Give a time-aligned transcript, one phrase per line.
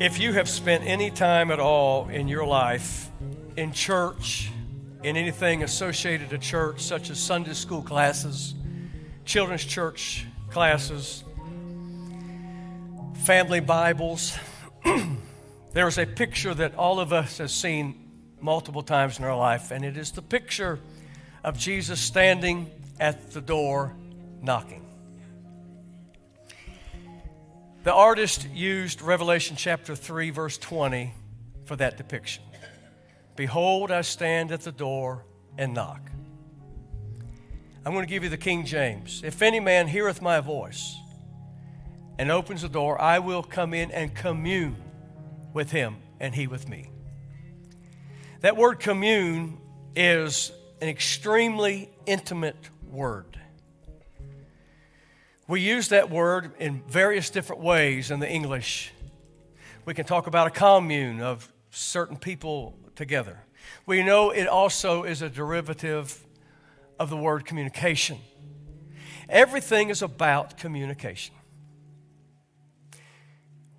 [0.00, 3.08] If you have spent any time at all in your life
[3.56, 4.50] in church,
[5.04, 8.54] in anything associated to church, such as Sunday school classes,
[9.24, 11.22] children's church classes,
[13.22, 14.36] family Bibles,
[15.72, 19.70] there is a picture that all of us have seen multiple times in our life,
[19.70, 20.80] and it is the picture
[21.44, 22.68] of Jesus standing
[22.98, 23.94] at the door
[24.42, 24.83] knocking.
[27.84, 31.12] The artist used Revelation chapter 3, verse 20
[31.66, 32.42] for that depiction.
[33.36, 35.26] Behold, I stand at the door
[35.58, 36.00] and knock.
[37.84, 39.20] I'm going to give you the King James.
[39.22, 40.96] If any man heareth my voice
[42.18, 44.76] and opens the door, I will come in and commune
[45.52, 46.88] with him and he with me.
[48.40, 49.58] That word commune
[49.94, 53.38] is an extremely intimate word.
[55.46, 58.92] We use that word in various different ways in the English.
[59.84, 63.40] We can talk about a commune of certain people together.
[63.84, 66.24] We know it also is a derivative
[66.98, 68.18] of the word communication.
[69.28, 71.34] Everything is about communication.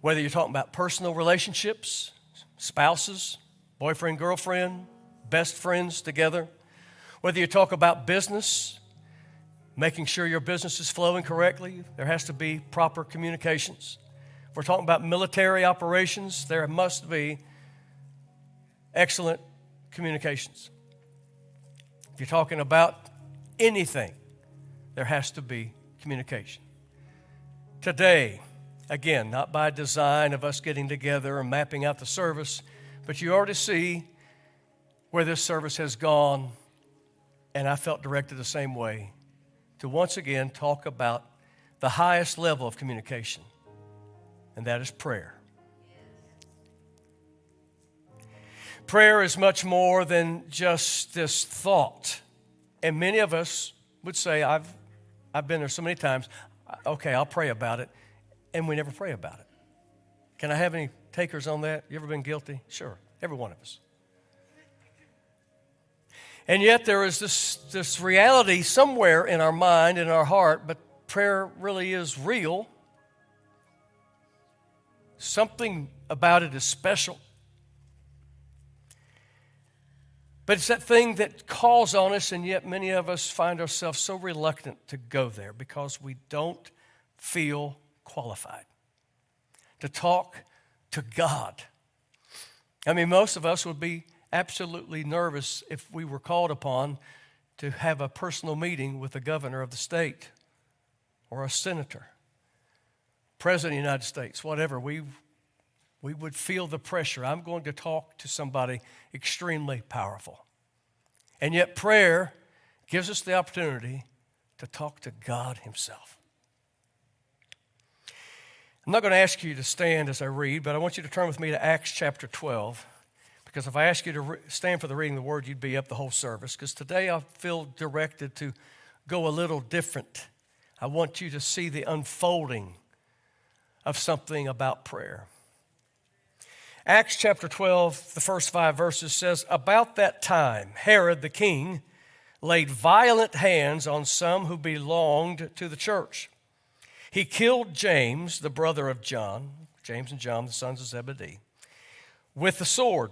[0.01, 2.11] Whether you're talking about personal relationships,
[2.57, 3.39] spouses,
[3.79, 4.85] boyfriend, girlfriend,
[5.31, 6.47] best friends together,
[7.21, 8.79] whether you talk about business,
[9.75, 11.83] making sure your business is flowing correctly.
[11.97, 13.97] There has to be proper communications.
[14.49, 17.39] If we're talking about military operations, there must be
[18.93, 19.41] excellent
[19.91, 20.69] communications.
[22.13, 23.09] If you're talking about
[23.59, 24.13] anything,
[24.93, 26.63] there has to be communication.
[27.81, 28.39] Today,
[28.89, 32.61] again, not by design of us getting together and mapping out the service,
[33.05, 34.05] but you already see
[35.11, 36.49] where this service has gone,
[37.53, 39.11] and I felt directed the same way
[39.85, 41.23] to once again talk about
[41.79, 43.43] the highest level of communication,
[44.55, 45.35] and that is prayer.
[48.87, 52.19] Prayer is much more than just this thought.
[52.81, 54.67] And many of us would say, I've,
[55.35, 56.29] I've been there so many times,
[56.83, 57.89] okay, I'll pray about it,
[58.55, 59.45] and we never pray about it.
[60.39, 61.83] Can I have any takers on that?
[61.91, 62.59] You ever been guilty?
[62.69, 63.79] Sure, every one of us.
[66.47, 70.77] And yet there is this, this reality somewhere in our mind, in our heart, but
[71.07, 72.67] prayer really is real.
[75.17, 77.19] Something about it is special.
[80.45, 83.99] But it's that thing that calls on us, and yet many of us find ourselves
[83.99, 86.69] so reluctant to go there because we don't
[87.17, 88.65] feel qualified
[89.79, 90.43] to talk
[90.91, 91.63] to God.
[92.85, 94.05] I mean, most of us would be
[94.35, 96.97] absolutely nervous if we were called upon
[97.57, 100.29] to have a personal meeting with the governor of the state
[101.29, 102.07] or a senator,
[103.39, 104.77] president of the United States, whatever.
[104.77, 105.03] We,
[106.01, 107.23] we would feel the pressure.
[107.23, 108.81] I'm going to talk to somebody
[109.13, 110.45] extremely powerful.
[111.39, 112.33] And yet, prayer
[112.87, 114.03] gives us the opportunity
[114.57, 116.17] to talk to God Himself.
[118.85, 121.03] I'm not going to ask you to stand as I read, but I want you
[121.03, 122.85] to turn with me to Acts chapter 12.
[123.55, 125.61] Because if I ask you to re- stand for the reading of the word, you'd
[125.61, 126.57] be up the whole service.
[126.57, 128.51] Because today I feel directed to
[129.07, 130.27] go a little different.
[130.81, 132.73] I want you to see the unfolding
[133.85, 135.27] of something about prayer.
[136.85, 141.81] Acts chapter 12, the first five verses says, About that time, Herod the king
[142.41, 146.29] laid violent hands on some who belonged to the church.
[147.09, 149.51] He killed James, the brother of John,
[149.81, 151.39] James and John, the sons of Zebedee,
[152.35, 153.11] with the sword.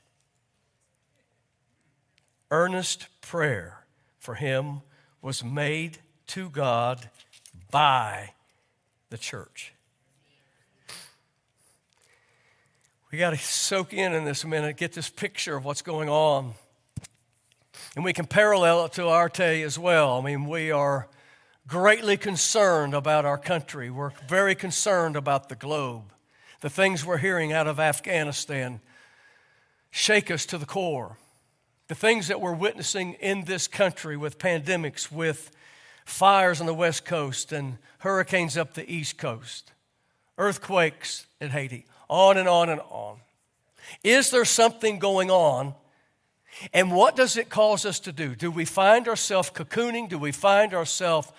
[2.51, 3.85] earnest prayer
[4.19, 4.81] for him
[5.21, 7.09] was made to God
[7.71, 8.33] by
[9.09, 9.73] the church.
[13.11, 16.53] We got to soak in in this minute, get this picture of what's going on.
[17.95, 20.17] And we can parallel it to day as well.
[20.17, 21.09] I mean, we are
[21.67, 23.89] greatly concerned about our country.
[23.89, 26.13] We're very concerned about the globe.
[26.61, 28.79] The things we're hearing out of Afghanistan
[29.89, 31.17] shake us to the core
[31.91, 35.51] the things that we're witnessing in this country with pandemics, with
[36.05, 39.73] fires on the West Coast and hurricanes up the East Coast,
[40.37, 43.17] earthquakes in Haiti, on and on and on.
[44.05, 45.73] Is there something going on?
[46.73, 48.35] And what does it cause us to do?
[48.35, 50.07] Do we find ourselves cocooning?
[50.07, 51.29] Do we find ourselves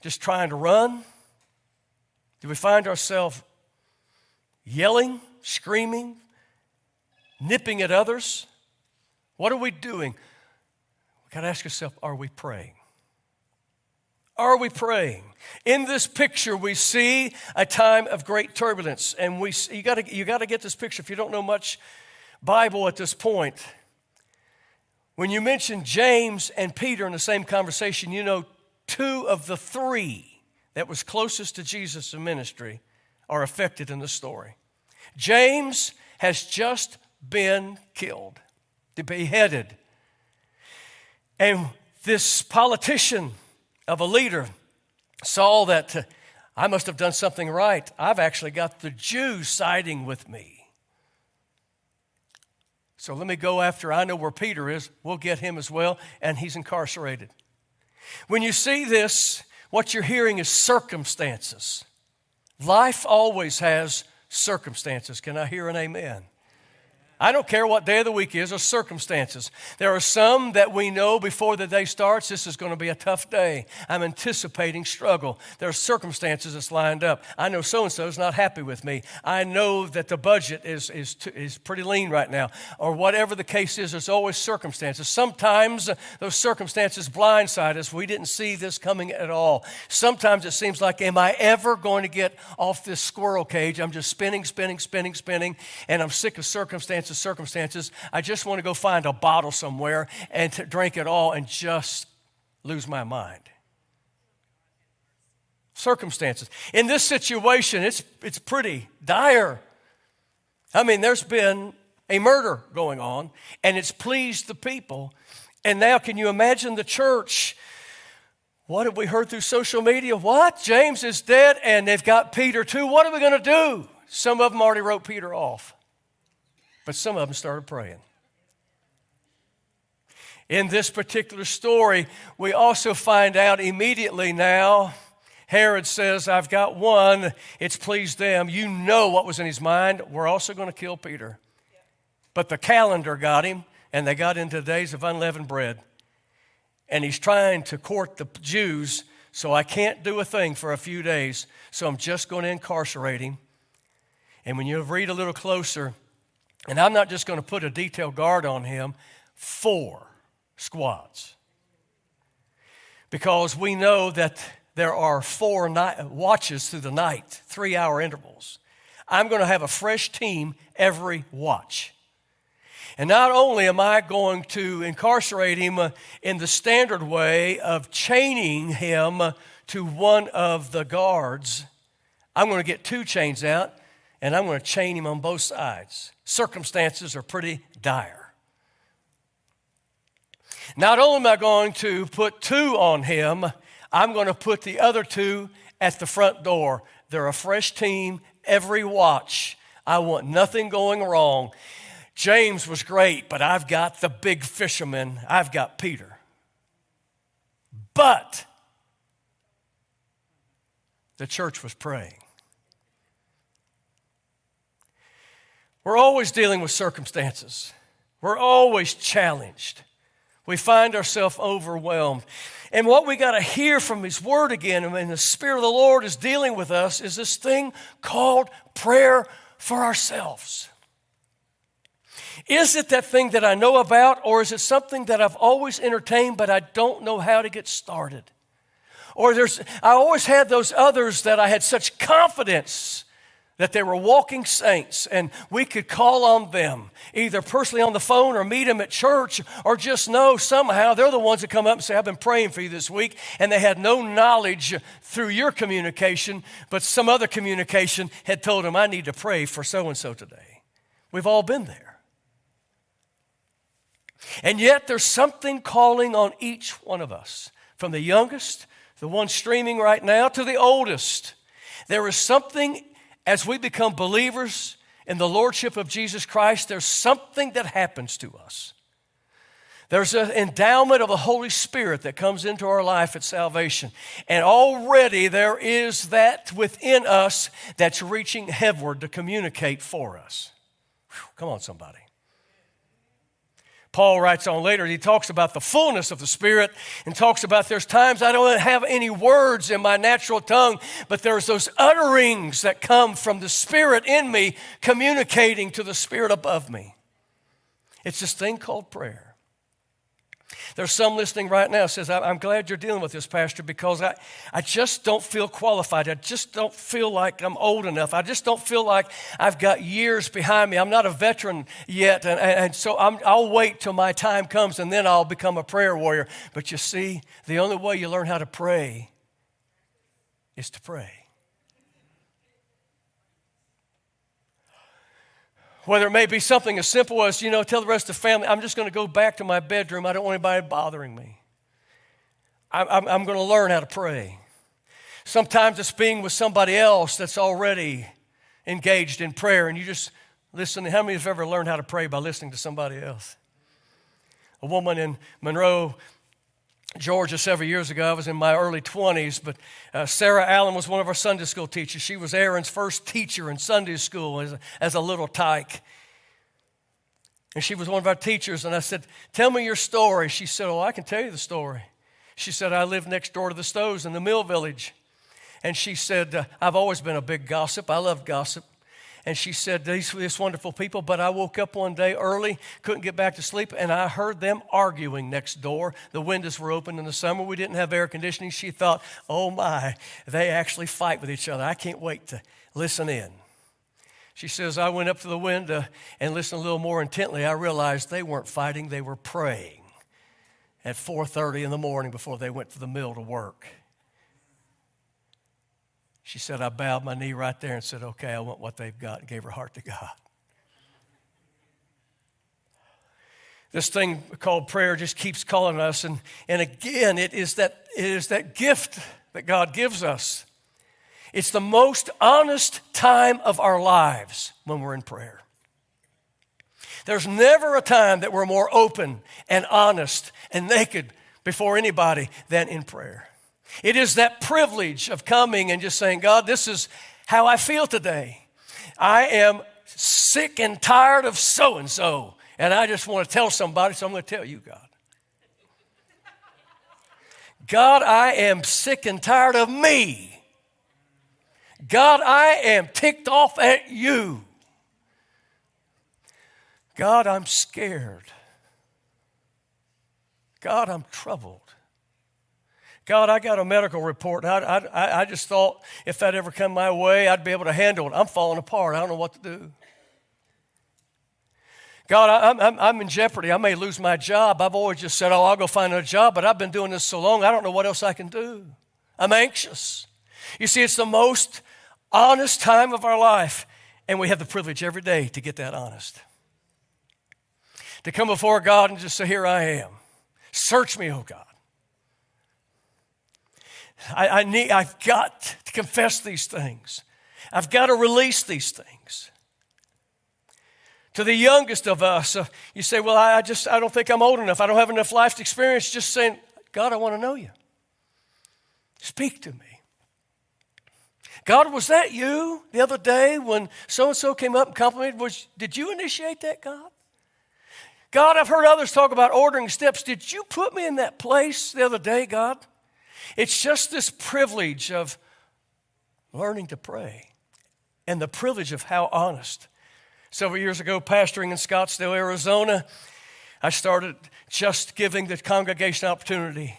[0.00, 1.04] just trying to run?
[2.40, 3.40] Do we find ourselves
[4.64, 6.16] yelling, screaming,
[7.42, 8.46] nipping at others?
[9.36, 10.12] What are we doing?
[10.12, 12.74] We got to ask ourselves are we praying?
[14.36, 15.24] Are we praying?
[15.64, 20.24] In this picture, we see a time of great turbulence, and we you got you
[20.24, 21.00] got to get this picture.
[21.00, 21.78] If you don't know much
[22.42, 23.62] Bible at this point,
[25.16, 28.46] when you mention James and Peter in the same conversation, you know
[28.86, 30.42] two of the three
[30.74, 32.80] that was closest to Jesus' ministry
[33.28, 34.56] are affected in the story.
[35.16, 36.98] James has just
[37.28, 38.40] been killed,
[39.04, 39.76] beheaded,
[41.38, 41.68] and
[42.04, 43.32] this politician
[43.88, 44.48] of a leader
[45.24, 46.02] saw that uh,
[46.56, 47.90] I must have done something right.
[47.98, 50.66] I've actually got the Jews siding with me.
[52.96, 54.90] So let me go after, I know where Peter is.
[55.02, 57.30] We'll get him as well, and he's incarcerated.
[58.28, 61.84] When you see this, what you're hearing is circumstances.
[62.64, 65.20] Life always has circumstances.
[65.20, 66.24] Can I hear an amen?
[67.22, 69.52] I don't care what day of the week is or circumstances.
[69.78, 72.88] There are some that we know before the day starts, this is going to be
[72.88, 73.66] a tough day.
[73.88, 75.38] I'm anticipating struggle.
[75.60, 77.22] There are circumstances that's lined up.
[77.38, 79.02] I know so and so is not happy with me.
[79.22, 82.50] I know that the budget is, is, is pretty lean right now.
[82.76, 85.06] Or whatever the case is, there's always circumstances.
[85.06, 87.92] Sometimes uh, those circumstances blindside us.
[87.92, 89.64] We didn't see this coming at all.
[89.86, 93.78] Sometimes it seems like, am I ever going to get off this squirrel cage?
[93.78, 97.92] I'm just spinning, spinning, spinning, spinning, and I'm sick of circumstances circumstances.
[98.12, 101.46] I just want to go find a bottle somewhere and to drink it all and
[101.46, 102.06] just
[102.62, 103.40] lose my mind.
[105.74, 106.50] Circumstances.
[106.72, 109.60] In this situation, it's, it's pretty dire.
[110.74, 111.72] I mean, there's been
[112.08, 113.30] a murder going on,
[113.64, 115.12] and it's pleased the people.
[115.64, 117.56] And now, can you imagine the church?
[118.66, 120.16] What have we heard through social media?
[120.16, 120.60] What?
[120.62, 122.86] James is dead, and they've got Peter too.
[122.86, 123.88] What are we going to do?
[124.08, 125.74] Some of them already wrote Peter off.
[126.84, 127.98] But some of them started praying.
[130.48, 132.06] In this particular story,
[132.36, 134.94] we also find out immediately now.
[135.46, 138.48] Herod says, I've got one, it's pleased them.
[138.48, 140.02] You know what was in his mind.
[140.10, 141.38] We're also going to kill Peter.
[142.34, 145.78] But the calendar got him, and they got into days of unleavened bread.
[146.88, 150.78] And he's trying to court the Jews, so I can't do a thing for a
[150.78, 153.38] few days, so I'm just going to incarcerate him.
[154.44, 155.94] And when you read a little closer,
[156.68, 158.94] and I'm not just going to put a detailed guard on him,
[159.34, 160.06] four
[160.56, 161.34] squads.
[163.10, 164.42] Because we know that
[164.74, 168.58] there are four night, watches through the night, three hour intervals.
[169.08, 171.94] I'm going to have a fresh team every watch.
[172.96, 175.90] And not only am I going to incarcerate him uh,
[176.22, 179.20] in the standard way of chaining him
[179.68, 181.64] to one of the guards,
[182.36, 183.74] I'm going to get two chains out
[184.22, 186.12] and I'm going to chain him on both sides.
[186.24, 188.32] Circumstances are pretty dire.
[190.76, 193.44] Not only am I going to put two on him,
[193.92, 196.84] I'm going to put the other two at the front door.
[197.10, 199.58] They're a fresh team every watch.
[199.84, 201.50] I want nothing going wrong.
[202.14, 205.18] James was great, but I've got the big fisherman.
[205.28, 206.18] I've got Peter.
[207.92, 208.46] But
[211.16, 212.21] the church was praying.
[215.84, 217.72] We're always dealing with circumstances,
[218.20, 219.82] we're always challenged.
[220.44, 222.24] We find ourselves overwhelmed.
[222.72, 225.68] And what we got to hear from His Word again, and the Spirit of the
[225.68, 229.24] Lord is dealing with us, is this thing called prayer
[229.58, 230.68] for ourselves.
[232.48, 235.78] Is it that thing that I know about, or is it something that I've always
[235.78, 238.24] entertained, but I don't know how to get started?
[239.14, 243.04] Or there's, I always had those others that I had such confidence
[243.62, 248.00] that they were walking saints and we could call on them either personally on the
[248.00, 251.64] phone or meet them at church or just know somehow they're the ones that come
[251.64, 254.74] up and say i've been praying for you this week and they had no knowledge
[255.00, 259.62] through your communication but some other communication had told them i need to pray for
[259.62, 260.62] so and so today.
[261.12, 262.00] We've all been there.
[264.42, 268.66] And yet there's something calling on each one of us from the youngest
[268.98, 271.34] the one streaming right now to the oldest.
[271.88, 272.84] There is something
[273.26, 274.76] as we become believers
[275.06, 278.72] in the Lordship of Jesus Christ, there's something that happens to us.
[279.88, 283.90] There's an endowment of the Holy Spirit that comes into our life at salvation.
[284.26, 290.50] And already there is that within us that's reaching heavenward to communicate for us.
[291.10, 291.98] Whew, come on, somebody.
[293.92, 296.70] Paul writes on later, he talks about the fullness of the Spirit
[297.04, 301.20] and talks about there's times I don't have any words in my natural tongue, but
[301.20, 306.70] there's those utterings that come from the Spirit in me communicating to the Spirit above
[306.70, 306.94] me.
[308.02, 309.31] It's this thing called prayer.
[310.76, 314.14] There's some listening right now says, I'm glad you're dealing with this, Pastor, because I,
[314.52, 316.08] I just don't feel qualified.
[316.08, 318.14] I just don't feel like I'm old enough.
[318.14, 320.78] I just don't feel like I've got years behind me.
[320.78, 322.24] I'm not a veteran yet.
[322.24, 325.64] And, and so i will wait till my time comes and then I'll become a
[325.64, 326.28] prayer warrior.
[326.54, 329.10] But you see, the only way you learn how to pray
[330.56, 331.21] is to pray.
[335.84, 338.20] Whether it may be something as simple as, you know, tell the rest of the
[338.20, 340.06] family, I'm just going to go back to my bedroom.
[340.06, 341.40] I don't want anybody bothering me.
[342.70, 344.38] I'm, I'm, I'm going to learn how to pray.
[345.24, 348.06] Sometimes it's being with somebody else that's already
[348.66, 350.12] engaged in prayer, and you just
[350.52, 350.84] listen.
[350.84, 353.36] How many have ever learned how to pray by listening to somebody else?
[354.62, 355.96] A woman in Monroe,
[356.98, 358.10] Georgia several years ago.
[358.10, 359.56] I was in my early 20s, but
[359.94, 362.02] uh, Sarah Allen was one of our Sunday school teachers.
[362.02, 365.80] She was Aaron's first teacher in Sunday school as a, as a little tyke.
[367.54, 370.28] And she was one of our teachers, and I said, Tell me your story.
[370.28, 371.82] She said, Oh, I can tell you the story.
[372.34, 374.94] She said, I live next door to the Stows in the Mill Village.
[375.62, 377.90] And she said, uh, I've always been a big gossip.
[377.90, 378.64] I love gossip.
[379.24, 383.02] And she said, these, these wonderful people, but I woke up one day early, couldn't
[383.02, 385.94] get back to sleep, and I heard them arguing next door.
[386.10, 387.44] The windows were open in the summer.
[387.44, 388.50] We didn't have air conditioning.
[388.50, 389.94] She thought, oh my,
[390.26, 391.62] they actually fight with each other.
[391.62, 392.42] I can't wait to
[392.74, 393.30] listen in.
[394.34, 395.84] She says, I went up to the window
[396.18, 397.44] and listened a little more intently.
[397.44, 399.82] I realized they weren't fighting, they were praying
[400.84, 403.66] at 4.30 in the morning before they went to the mill to work.
[406.22, 408.96] She said, I bowed my knee right there and said, Okay, I want what they've
[408.96, 410.10] got, and gave her heart to God.
[413.72, 416.04] This thing called prayer just keeps calling us.
[416.04, 418.98] And, and again, it is, that, it is that gift
[419.32, 420.44] that God gives us.
[421.32, 425.40] It's the most honest time of our lives when we're in prayer.
[427.06, 431.12] There's never a time that we're more open and honest and naked
[431.42, 433.28] before anybody than in prayer.
[433.82, 436.88] It is that privilege of coming and just saying, God, this is
[437.26, 438.46] how I feel today.
[438.98, 443.50] I am sick and tired of so and so, and I just want to tell
[443.50, 444.86] somebody, so I'm going to tell you, God.
[447.66, 450.40] God, I am sick and tired of me.
[451.88, 454.44] God, I am ticked off at you.
[456.96, 458.24] God, I'm scared.
[460.60, 461.71] God, I'm troubled.
[463.04, 464.44] God, I got a medical report.
[464.44, 467.72] I, I, I just thought if that ever come my way, I'd be able to
[467.72, 468.12] handle it.
[468.14, 468.94] I'm falling apart.
[468.94, 469.72] I don't know what to do.
[472.08, 473.50] God, I'm, I'm, I'm in jeopardy.
[473.50, 474.60] I may lose my job.
[474.60, 477.04] I've always just said, oh, I'll go find a job, but I've been doing this
[477.04, 478.66] so long, I don't know what else I can do.
[479.18, 480.06] I'm anxious.
[480.60, 481.62] You see, it's the most
[482.10, 483.66] honest time of our life,
[484.06, 486.20] and we have the privilege every day to get that honest.
[488.04, 489.90] To come before God and just say, Here I am.
[490.50, 491.46] Search me, oh God.
[494.14, 497.02] I, I need, I've got to confess these things.
[497.52, 499.30] I've got to release these things.
[501.14, 504.08] To the youngest of us, uh, you say, Well, I, I just, I don't think
[504.08, 504.60] I'm old enough.
[504.60, 505.90] I don't have enough life experience.
[505.90, 506.38] Just saying,
[506.72, 507.50] God, I want to know you.
[509.00, 509.80] Speak to me.
[511.44, 515.20] God, was that you the other day when so and so came up and complimented?
[515.20, 516.90] Was, did you initiate that, God?
[518.12, 520.02] God, I've heard others talk about ordering steps.
[520.02, 522.58] Did you put me in that place the other day, God?
[523.36, 525.18] It's just this privilege of
[526.32, 527.30] learning to pray
[528.06, 529.68] and the privilege of how honest.
[530.30, 532.86] Several years ago, pastoring in Scottsdale, Arizona,
[533.62, 534.16] I started
[534.48, 536.76] just giving the congregation opportunity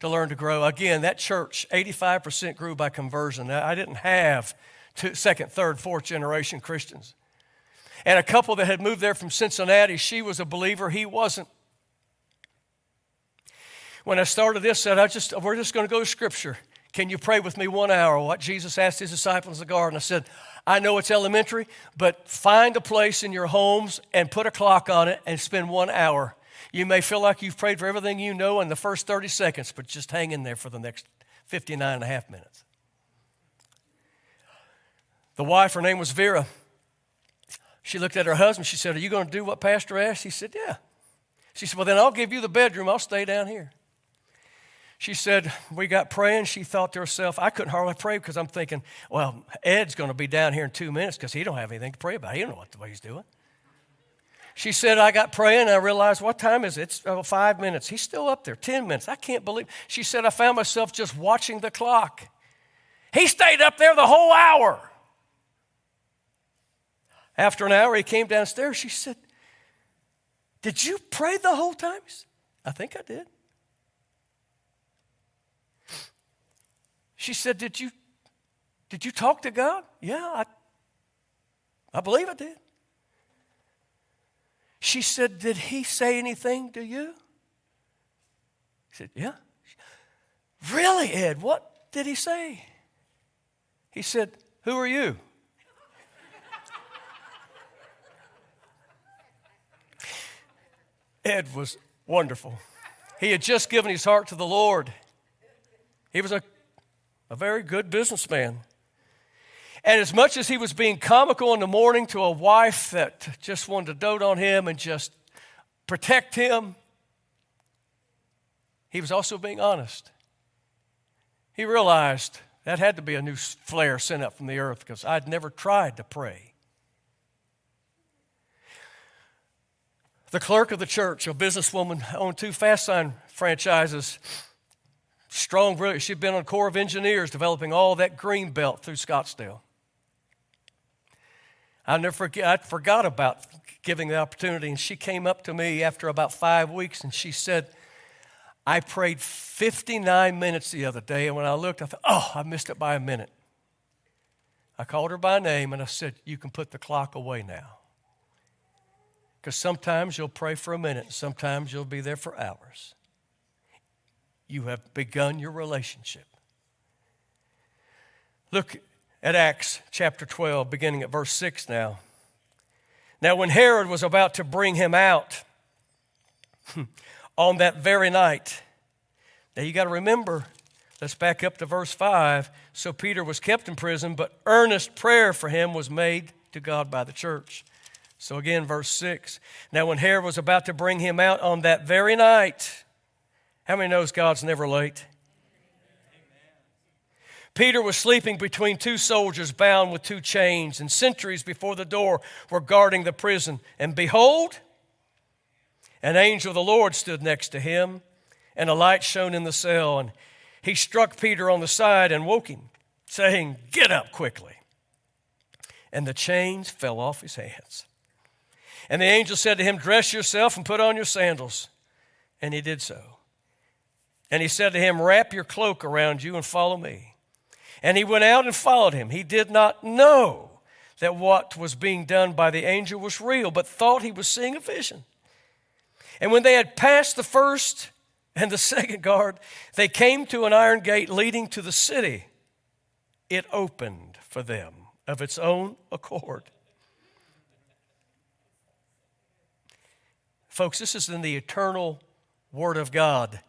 [0.00, 0.64] to learn to grow.
[0.64, 3.50] Again, that church, 85% grew by conversion.
[3.50, 4.54] I didn't have
[4.94, 7.14] two, second, third, fourth generation Christians.
[8.04, 11.48] And a couple that had moved there from Cincinnati, she was a believer, he wasn't
[14.08, 16.56] when I started this, said, I just, we're just going to go to Scripture.
[16.94, 18.18] Can you pray with me one hour?
[18.18, 19.98] What Jesus asked his disciples in the garden.
[19.98, 20.24] I said,
[20.66, 24.88] I know it's elementary, but find a place in your homes and put a clock
[24.88, 26.34] on it and spend one hour.
[26.72, 29.72] You may feel like you've prayed for everything you know in the first 30 seconds,
[29.72, 31.06] but just hang in there for the next
[31.44, 32.64] 59 and a half minutes.
[35.36, 36.46] The wife, her name was Vera.
[37.82, 38.64] She looked at her husband.
[38.64, 40.22] She said, Are you going to do what Pastor asked?
[40.22, 40.76] He said, Yeah.
[41.52, 42.88] She said, Well, then I'll give you the bedroom.
[42.88, 43.70] I'll stay down here.
[44.98, 46.46] She said, We got praying.
[46.46, 50.14] She thought to herself, I couldn't hardly pray because I'm thinking, Well, Ed's going to
[50.14, 52.34] be down here in two minutes because he don't have anything to pray about.
[52.34, 53.24] He don't know what the way he's doing.
[54.54, 56.82] She said, I got praying and I realized, what time is it?
[56.82, 57.86] It's oh, five minutes.
[57.88, 59.06] He's still up there, 10 minutes.
[59.06, 59.68] I can't believe.
[59.86, 62.28] She said, I found myself just watching the clock.
[63.14, 64.90] He stayed up there the whole hour.
[67.36, 68.76] After an hour, he came downstairs.
[68.76, 69.14] She said,
[70.60, 72.00] Did you pray the whole time?
[72.64, 73.28] I think I did.
[77.18, 77.90] She said, Did you,
[78.88, 79.82] did you talk to God?
[80.00, 80.44] Yeah, I,
[81.92, 82.56] I believe I did.
[84.78, 87.12] She said, Did he say anything to you?
[88.90, 89.32] He said, Yeah.
[90.72, 91.42] Really, Ed?
[91.42, 92.64] What did he say?
[93.90, 94.30] He said,
[94.62, 95.16] Who are you?
[101.24, 102.60] Ed was wonderful.
[103.18, 104.92] He had just given his heart to the Lord.
[106.12, 106.40] He was a,
[107.30, 108.60] a very good businessman.
[109.84, 113.38] And as much as he was being comical in the morning to a wife that
[113.40, 115.12] just wanted to dote on him and just
[115.86, 116.74] protect him,
[118.90, 120.10] he was also being honest.
[121.54, 125.04] He realized that had to be a new flare sent up from the earth because
[125.04, 126.52] I'd never tried to pray.
[130.30, 134.18] The clerk of the church, a businesswoman, owned two fast sign franchises.
[135.28, 136.02] Strong, brilliant.
[136.02, 139.60] She'd been on Corps of Engineers developing all that green belt through Scottsdale.
[141.86, 143.38] I never forget, I forgot about
[143.82, 147.32] giving the opportunity, and she came up to me after about five weeks and she
[147.32, 147.68] said,
[148.66, 152.42] I prayed 59 minutes the other day, and when I looked, I thought, oh, I
[152.42, 153.30] missed it by a minute.
[154.78, 157.78] I called her by name and I said, You can put the clock away now.
[159.40, 162.94] Because sometimes you'll pray for a minute, sometimes you'll be there for hours.
[164.48, 166.24] You have begun your relationship.
[168.50, 168.78] Look
[169.22, 171.98] at Acts chapter 12, beginning at verse 6 now.
[173.20, 175.42] Now, when Herod was about to bring him out
[177.36, 178.62] on that very night,
[179.54, 180.46] now you got to remember,
[181.00, 182.48] let's back up to verse 5.
[182.72, 186.90] So Peter was kept in prison, but earnest prayer for him was made to God
[186.90, 187.64] by the church.
[188.18, 189.40] So again, verse 6.
[189.72, 192.84] Now, when Herod was about to bring him out on that very night,
[193.68, 195.04] how many knows God's never late?
[197.52, 202.22] Peter was sleeping between two soldiers bound with two chains, and sentries before the door
[202.50, 203.60] were guarding the prison.
[203.78, 204.60] And behold,
[206.02, 208.00] an angel of the Lord stood next to him,
[208.56, 209.98] and a light shone in the cell.
[209.98, 210.12] And
[210.62, 212.70] he struck Peter on the side and woke him,
[213.04, 214.54] saying, Get up quickly.
[215.92, 217.84] And the chains fell off his hands.
[218.88, 221.68] And the angel said to him, Dress yourself and put on your sandals.
[222.40, 223.17] And he did so.
[224.30, 227.14] And he said to him, Wrap your cloak around you and follow me.
[227.82, 229.10] And he went out and followed him.
[229.10, 230.50] He did not know
[231.00, 234.56] that what was being done by the angel was real, but thought he was seeing
[234.56, 235.04] a vision.
[236.20, 237.90] And when they had passed the first
[238.34, 239.38] and the second guard,
[239.76, 242.26] they came to an iron gate leading to the city.
[243.30, 244.74] It opened for them
[245.06, 246.44] of its own accord.
[250.48, 252.00] Folks, this is in the eternal
[252.50, 253.40] Word of God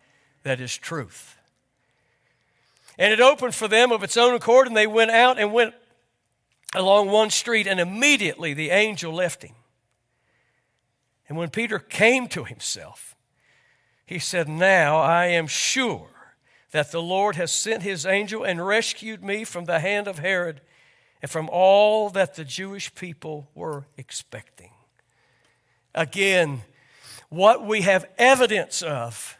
[0.43, 1.37] that is truth.
[2.97, 5.73] And it opened for them of its own accord, and they went out and went
[6.75, 9.55] along one street, and immediately the angel left him.
[11.27, 13.15] And when Peter came to himself,
[14.05, 16.09] he said, Now I am sure
[16.71, 20.61] that the Lord has sent his angel and rescued me from the hand of Herod
[21.21, 24.71] and from all that the Jewish people were expecting.
[25.95, 26.61] Again,
[27.29, 29.37] what we have evidence of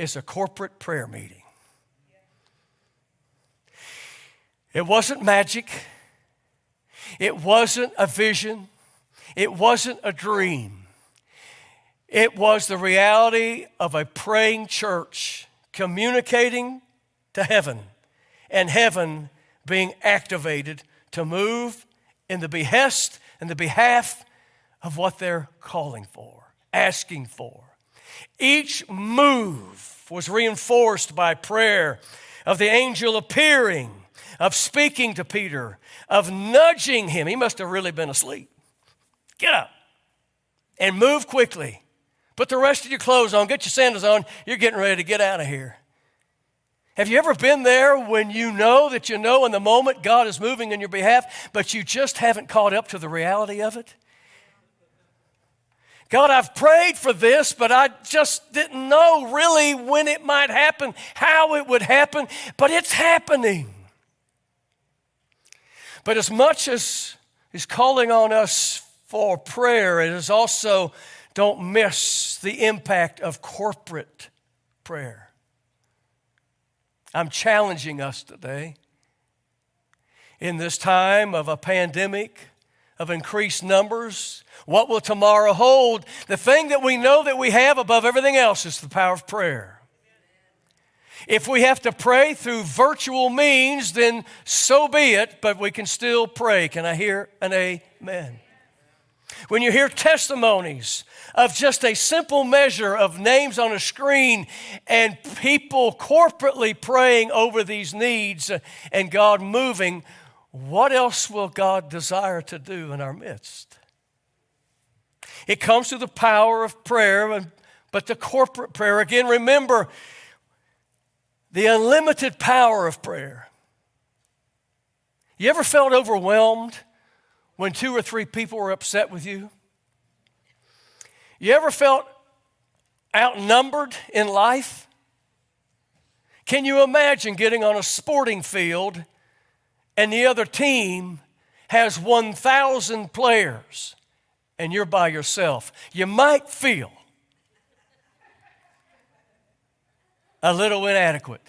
[0.00, 1.42] is a corporate prayer meeting.
[4.72, 5.70] It wasn't magic.
[7.18, 8.68] It wasn't a vision.
[9.36, 10.86] It wasn't a dream.
[12.08, 16.80] It was the reality of a praying church communicating
[17.34, 17.80] to heaven
[18.48, 19.28] and heaven
[19.66, 21.84] being activated to move
[22.26, 24.24] in the behest and the behalf
[24.82, 27.69] of what they're calling for, asking for.
[28.38, 32.00] Each move was reinforced by prayer
[32.46, 33.90] of the angel appearing
[34.38, 35.78] of speaking to Peter,
[36.08, 37.26] of nudging him.
[37.26, 38.50] He must have really been asleep.
[39.38, 39.70] Get up
[40.78, 41.82] and move quickly.
[42.36, 44.24] Put the rest of your clothes on, get your sandals on.
[44.46, 45.76] You're getting ready to get out of here.
[46.96, 50.26] Have you ever been there when you know that you know in the moment God
[50.26, 53.76] is moving on your behalf, but you just haven't caught up to the reality of
[53.76, 53.94] it?
[56.10, 60.92] God, I've prayed for this, but I just didn't know really when it might happen,
[61.14, 63.72] how it would happen, but it's happening.
[66.04, 67.16] But as much as
[67.52, 70.92] He's calling on us for prayer, it is also
[71.34, 74.30] don't miss the impact of corporate
[74.82, 75.30] prayer.
[77.14, 78.74] I'm challenging us today
[80.40, 82.48] in this time of a pandemic,
[82.98, 84.42] of increased numbers.
[84.66, 86.04] What will tomorrow hold?
[86.26, 89.26] The thing that we know that we have above everything else is the power of
[89.26, 89.80] prayer.
[91.28, 95.86] If we have to pray through virtual means, then so be it, but we can
[95.86, 96.68] still pray.
[96.68, 98.40] Can I hear an amen?
[99.48, 104.46] When you hear testimonies of just a simple measure of names on a screen
[104.86, 108.50] and people corporately praying over these needs
[108.92, 110.04] and God moving,
[110.50, 113.78] what else will God desire to do in our midst?
[115.50, 117.44] It comes through the power of prayer,
[117.90, 119.00] but the corporate prayer.
[119.00, 119.88] Again, remember
[121.50, 123.48] the unlimited power of prayer.
[125.38, 126.78] You ever felt overwhelmed
[127.56, 129.50] when two or three people were upset with you?
[131.40, 132.06] You ever felt
[133.12, 134.86] outnumbered in life?
[136.44, 139.02] Can you imagine getting on a sporting field
[139.96, 141.18] and the other team
[141.66, 143.96] has 1,000 players
[144.60, 145.72] and you're by yourself?
[145.90, 146.92] You might feel
[150.42, 151.40] a little inadequate.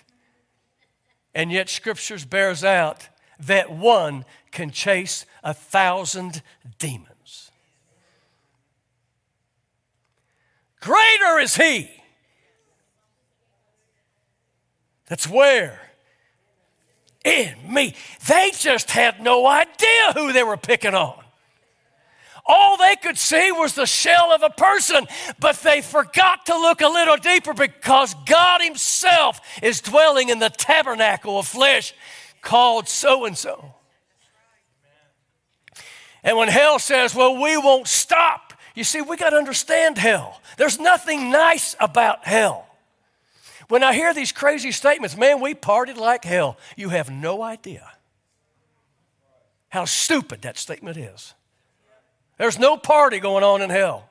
[1.35, 6.41] And yet, Scriptures bears out that one can chase a thousand
[6.79, 7.51] demons.
[10.79, 11.89] Greater is He.
[15.07, 15.81] That's where?
[17.25, 17.95] In me.
[18.27, 21.20] They just had no idea who they were picking on.
[22.45, 25.07] All they could see was the shell of a person,
[25.39, 30.49] but they forgot to look a little deeper because God Himself is dwelling in the
[30.49, 31.93] tabernacle of flesh
[32.41, 33.73] called so and so.
[36.23, 40.41] And when hell says, Well, we won't stop, you see, we got to understand hell.
[40.57, 42.67] There's nothing nice about hell.
[43.67, 47.89] When I hear these crazy statements, man, we partied like hell, you have no idea
[49.69, 51.33] how stupid that statement is.
[52.37, 54.09] There's no party going on in hell.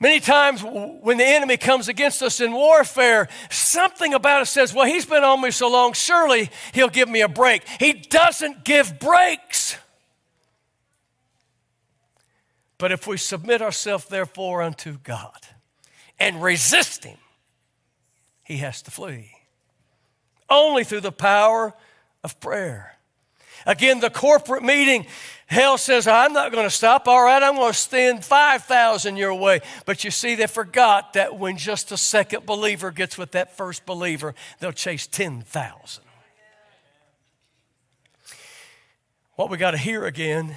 [0.00, 4.86] Many times when the enemy comes against us in warfare, something about us says, Well,
[4.86, 7.68] he's been on me so long, surely he'll give me a break.
[7.78, 9.76] He doesn't give breaks.
[12.78, 15.46] But if we submit ourselves, therefore, unto God
[16.18, 17.18] and resist him,
[18.42, 19.32] he has to flee.
[20.48, 21.74] Only through the power
[22.24, 22.96] of prayer.
[23.66, 25.06] Again, the corporate meeting
[25.50, 27.08] Hell says, I'm not going to stop.
[27.08, 29.60] All right, I'm going to send 5,000 your way.
[29.84, 33.84] But you see, they forgot that when just a second believer gets with that first
[33.84, 36.04] believer, they'll chase 10,000.
[39.34, 40.56] What we got to hear again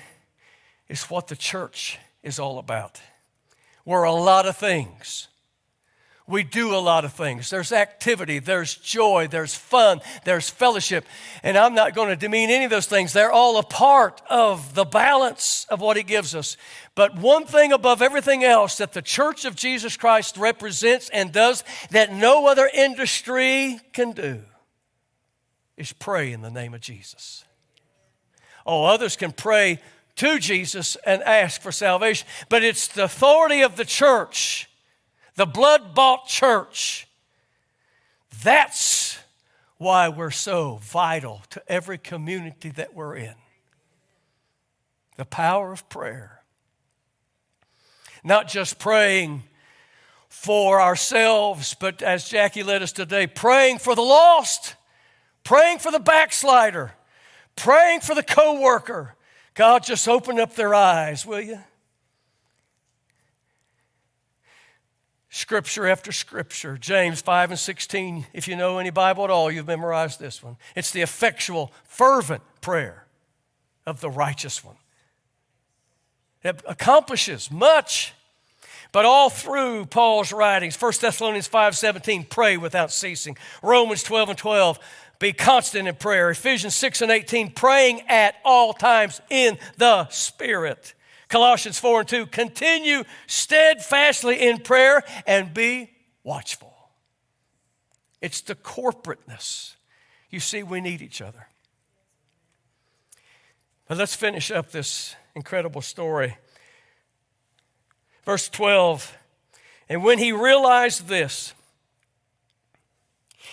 [0.88, 3.02] is what the church is all about.
[3.86, 5.28] We're a lot of things.
[6.26, 7.50] We do a lot of things.
[7.50, 11.06] There's activity, there's joy, there's fun, there's fellowship.
[11.44, 13.12] And I'm not going to demean any of those things.
[13.12, 16.56] They're all a part of the balance of what He gives us.
[16.96, 21.66] But one thing above everything else that the Church of Jesus Christ represents and does
[21.92, 24.44] that no other industry can do
[25.76, 27.44] is pray in the name of Jesus.
[28.66, 29.82] Oh, others can pray
[30.16, 34.70] to Jesus and ask for salvation, but it's the authority of the church
[35.36, 37.08] the blood bought church.
[38.44, 39.18] That's
[39.78, 43.36] why we're so vital to every community that we're in.
[45.18, 46.42] The power of prayer.
[48.24, 49.44] Not just praying
[50.30, 54.76] for ourselves, but as Jackie led us today, praying for the lost,
[55.44, 56.94] praying for the backslider,
[57.56, 59.16] praying for the coworker.
[59.54, 61.60] God, just open up their eyes, will you?
[65.34, 66.78] Scripture after scripture.
[66.78, 70.58] James 5 and 16, if you know any Bible at all, you've memorized this one.
[70.76, 73.08] It's the effectual, fervent prayer
[73.88, 74.76] of the righteous one.
[76.44, 78.14] It accomplishes much.
[78.92, 83.36] But all through Paul's writings, 1 Thessalonians 5 17, pray without ceasing.
[83.64, 84.80] Romans 12 and 12,
[85.18, 86.30] be constant in prayer.
[86.30, 90.94] Ephesians 6 and 18, praying at all times in the Spirit.
[91.34, 95.90] Colossians 4 and 2 continue steadfastly in prayer and be
[96.24, 96.76] watchful.
[98.22, 99.74] It's the corporateness.
[100.30, 101.48] You see, we need each other.
[103.88, 106.38] But let's finish up this incredible story.
[108.26, 109.18] Verse 12
[109.90, 111.56] And when he realized this,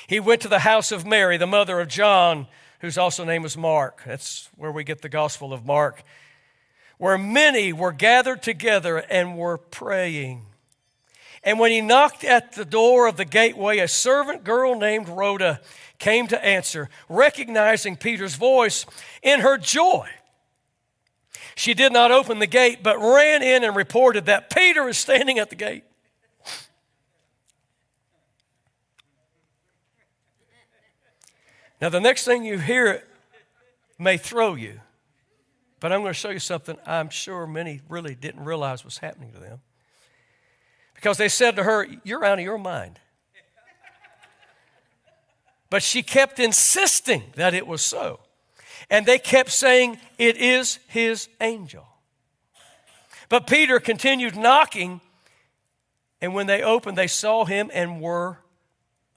[0.06, 2.46] he went to the house of Mary, the mother of John,
[2.80, 4.02] whose also name was Mark.
[4.04, 6.04] That's where we get the Gospel of Mark,
[7.00, 10.42] where many were gathered together and were praying.
[11.42, 15.62] And when he knocked at the door of the gateway, a servant girl named Rhoda
[15.98, 18.84] came to answer, recognizing Peter's voice
[19.22, 20.10] in her joy.
[21.54, 25.38] She did not open the gate, but ran in and reported that Peter is standing
[25.38, 25.84] at the gate.
[31.80, 33.04] Now, the next thing you hear
[33.98, 34.80] may throw you,
[35.80, 39.32] but I'm going to show you something I'm sure many really didn't realize was happening
[39.32, 39.60] to them.
[40.94, 43.00] Because they said to her, You're out of your mind.
[45.70, 48.20] But she kept insisting that it was so.
[48.90, 51.86] And they kept saying, It is his angel.
[53.30, 55.00] But Peter continued knocking,
[56.20, 58.38] and when they opened, they saw him and were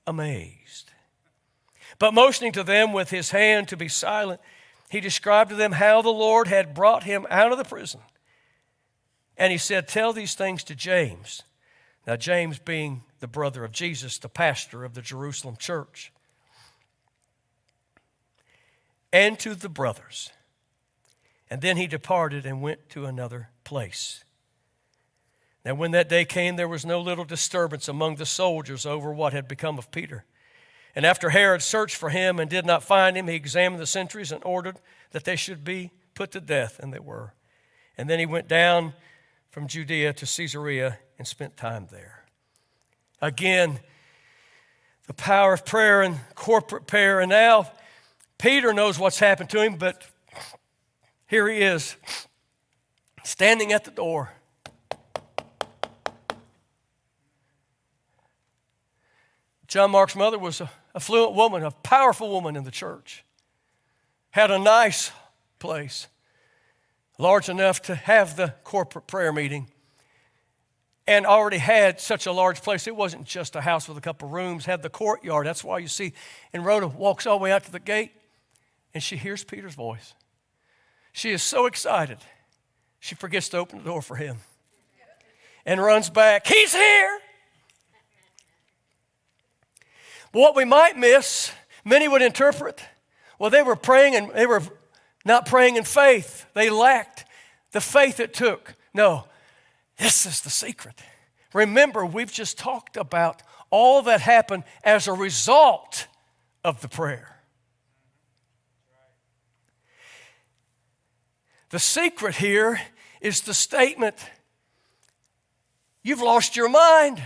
[0.07, 0.91] amazed.
[1.99, 4.39] But motioning to them with his hand to be silent,
[4.93, 7.99] he described to them how the Lord had brought him out of the prison.
[9.35, 11.41] And he said, Tell these things to James.
[12.05, 16.13] Now, James being the brother of Jesus, the pastor of the Jerusalem church
[19.11, 20.29] and to the brothers.
[21.49, 24.23] And then he departed and went to another place.
[25.65, 29.33] Now, when that day came, there was no little disturbance among the soldiers over what
[29.33, 30.23] had become of Peter.
[30.95, 34.31] And after Herod searched for him and did not find him, he examined the sentries
[34.31, 34.77] and ordered
[35.11, 37.33] that they should be put to death, and they were.
[37.97, 38.93] And then he went down
[39.49, 42.25] from Judea to Caesarea and spent time there.
[43.21, 43.79] Again,
[45.07, 47.19] the power of prayer and corporate prayer.
[47.19, 47.71] And now
[48.37, 50.05] Peter knows what's happened to him, but
[51.27, 51.95] here he is,
[53.23, 54.33] standing at the door.
[59.67, 63.23] John Mark's mother was a affluent woman, a powerful woman in the church.
[64.31, 65.11] Had a nice
[65.59, 66.07] place,
[67.17, 69.67] large enough to have the corporate prayer meeting,
[71.05, 72.87] and already had such a large place.
[72.87, 75.45] It wasn't just a house with a couple rooms, had the courtyard.
[75.45, 76.13] That's why you see,
[76.53, 78.11] and Rhoda walks all the way out to the gate
[78.93, 80.13] and she hears Peter's voice.
[81.11, 82.19] She is so excited,
[82.99, 84.37] she forgets to open the door for him
[85.65, 86.47] and runs back.
[86.47, 87.19] He's here.
[90.22, 91.51] But what we might miss,
[91.85, 92.83] many would interpret,
[93.39, 94.61] well, they were praying and they were
[95.25, 96.45] not praying in faith.
[96.53, 97.25] They lacked
[97.71, 98.75] the faith it took.
[98.93, 99.25] No,
[99.97, 101.01] this is the secret.
[101.53, 106.07] Remember, we've just talked about all that happened as a result
[106.63, 107.39] of the prayer.
[111.69, 112.79] The secret here
[113.19, 114.15] is the statement
[116.03, 117.21] you've lost your mind.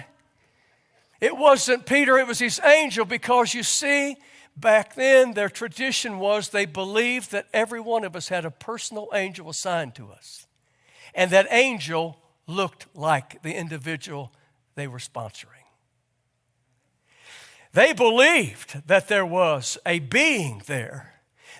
[1.19, 4.17] It wasn't Peter, it was his angel, because you see,
[4.55, 9.09] back then their tradition was they believed that every one of us had a personal
[9.13, 10.47] angel assigned to us.
[11.13, 14.31] And that angel looked like the individual
[14.75, 15.47] they were sponsoring.
[17.73, 21.17] They believed that there was a being there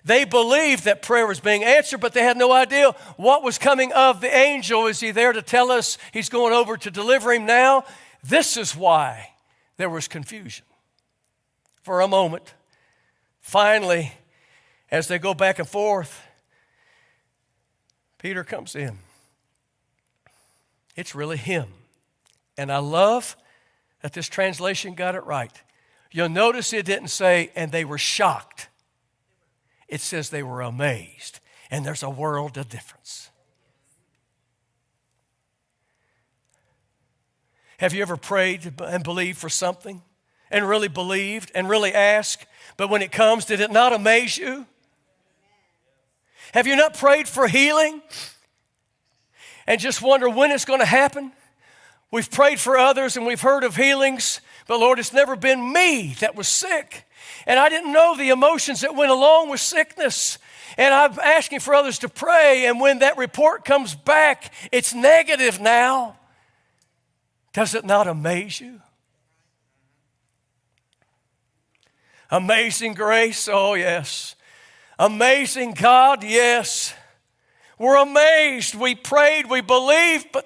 [0.08, 3.92] they believed that prayer was being answered, but they had no idea what was coming
[3.92, 4.88] of the angel.
[4.88, 7.84] Is he there to tell us he's going over to deliver him now?
[8.24, 9.32] This is why
[9.78, 10.66] there was confusion.
[11.82, 12.54] For a moment,
[13.40, 14.14] finally,
[14.92, 16.22] as they go back and forth,
[18.18, 18.98] Peter comes in.
[20.96, 21.68] It's really him.
[22.58, 23.38] And I love
[24.02, 25.52] that this translation got it right.
[26.12, 28.68] You'll notice it didn't say, and they were shocked
[29.88, 31.40] it says they were amazed.
[31.72, 33.30] And there's a world of difference.
[37.78, 40.02] Have you ever prayed and believed for something
[40.50, 44.66] and really believed and really asked, but when it comes, did it not amaze you?
[46.54, 48.02] Have you not prayed for healing
[49.68, 51.32] and just wonder when it's going to happen?
[52.10, 56.16] We've prayed for others and we've heard of healings, but Lord, it's never been me
[56.20, 57.06] that was sick.
[57.46, 60.40] And I didn't know the emotions that went along with sickness.
[60.78, 62.66] And I'm asking for others to pray.
[62.66, 66.18] And when that report comes back, it's negative now.
[67.58, 68.80] Does it not amaze you?
[72.30, 74.36] Amazing grace, oh yes.
[75.00, 76.94] Amazing God, yes.
[77.80, 78.76] We're amazed.
[78.76, 80.46] We prayed, we believed, but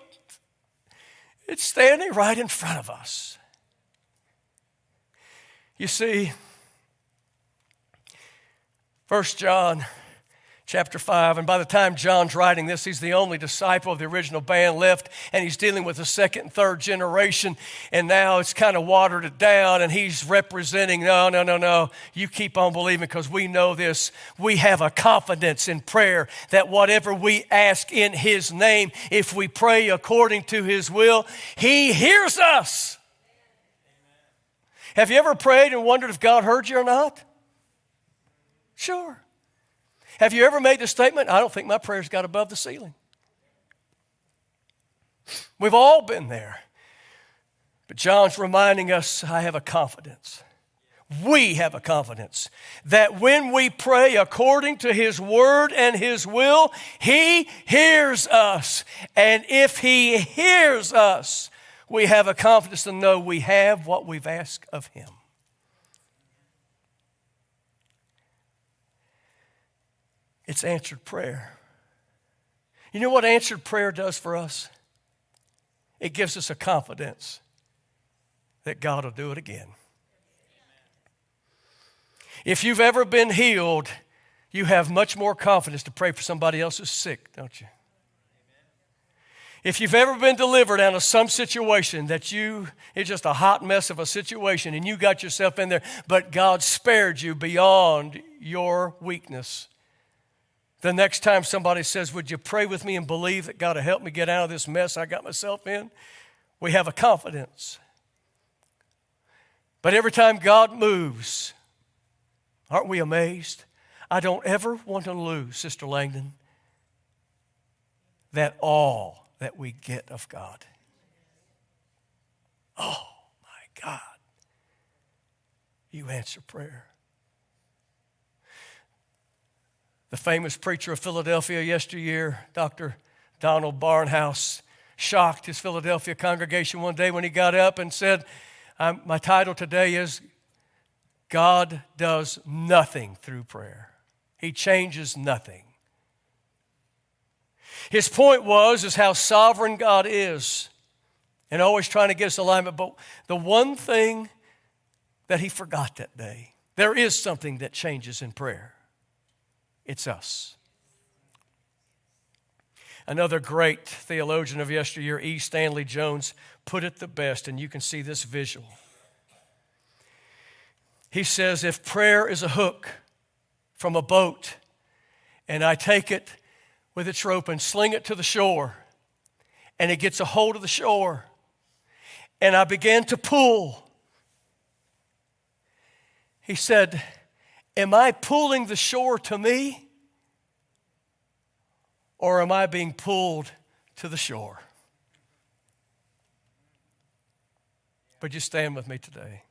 [1.49, 3.37] it's standing right in front of us.
[5.77, 6.31] You see,
[9.09, 9.83] 1 John
[10.71, 11.37] chapter 5.
[11.37, 14.77] And by the time John's writing this, he's the only disciple of the original band
[14.77, 17.57] left, and he's dealing with the second and third generation.
[17.91, 21.89] And now it's kind of watered it down, and he's representing no, no, no, no.
[22.13, 24.13] You keep on believing because we know this.
[24.39, 29.49] We have a confidence in prayer that whatever we ask in his name, if we
[29.49, 32.97] pray according to his will, he hears us.
[34.95, 37.21] Have you ever prayed and wondered if God heard you or not?
[38.75, 39.21] Sure.
[40.21, 42.93] Have you ever made the statement, I don't think my prayers got above the ceiling?
[45.59, 46.59] We've all been there.
[47.87, 50.43] But John's reminding us I have a confidence.
[51.25, 52.51] We have a confidence
[52.85, 58.85] that when we pray according to His word and His will, He hears us.
[59.15, 61.49] And if He hears us,
[61.89, 65.09] we have a confidence to know we have what we've asked of Him.
[70.51, 71.57] It's answered prayer.
[72.91, 74.67] You know what answered prayer does for us?
[76.01, 77.39] It gives us a confidence
[78.65, 79.67] that God will do it again.
[82.43, 83.87] If you've ever been healed,
[84.51, 87.67] you have much more confidence to pray for somebody else who's sick, don't you?
[89.63, 93.63] If you've ever been delivered out of some situation that you, it's just a hot
[93.63, 98.21] mess of a situation and you got yourself in there, but God spared you beyond
[98.41, 99.69] your weakness,
[100.81, 103.83] the next time somebody says, Would you pray with me and believe that God will
[103.83, 105.91] help me get out of this mess I got myself in?
[106.59, 107.79] We have a confidence.
[109.81, 111.53] But every time God moves,
[112.69, 113.65] aren't we amazed?
[114.09, 116.33] I don't ever want to lose, Sister Langdon,
[118.33, 120.65] that all that we get of God.
[122.77, 123.07] Oh
[123.41, 123.99] my God.
[125.91, 126.90] You answer prayer.
[130.11, 132.97] The famous preacher of Philadelphia yesteryear, Dr.
[133.39, 134.61] Donald Barnhouse,
[134.97, 138.25] shocked his Philadelphia congregation one day when he got up and said,
[138.77, 140.21] My title today is
[141.29, 143.91] God Does Nothing Through Prayer.
[144.37, 145.63] He changes nothing.
[147.89, 150.69] His point was is how sovereign God is
[151.49, 152.75] and always trying to get us alignment.
[152.75, 152.95] But
[153.27, 154.29] the one thing
[155.27, 158.75] that he forgot that day, there is something that changes in prayer.
[159.85, 160.55] It's us.
[163.07, 165.39] Another great theologian of yesteryear, E.
[165.39, 166.33] Stanley Jones,
[166.65, 168.67] put it the best, and you can see this visual.
[171.09, 172.87] He says, If prayer is a hook
[173.73, 174.55] from a boat,
[175.47, 176.35] and I take it
[176.95, 178.75] with its rope and sling it to the shore,
[179.79, 181.25] and it gets a hold of the shore,
[182.39, 183.91] and I begin to pull,
[186.41, 187.01] he said,
[187.77, 189.87] Am I pulling the shore to me?
[192.17, 193.51] Or am I being pulled
[193.97, 194.59] to the shore?
[198.21, 199.43] Would you stand with me today?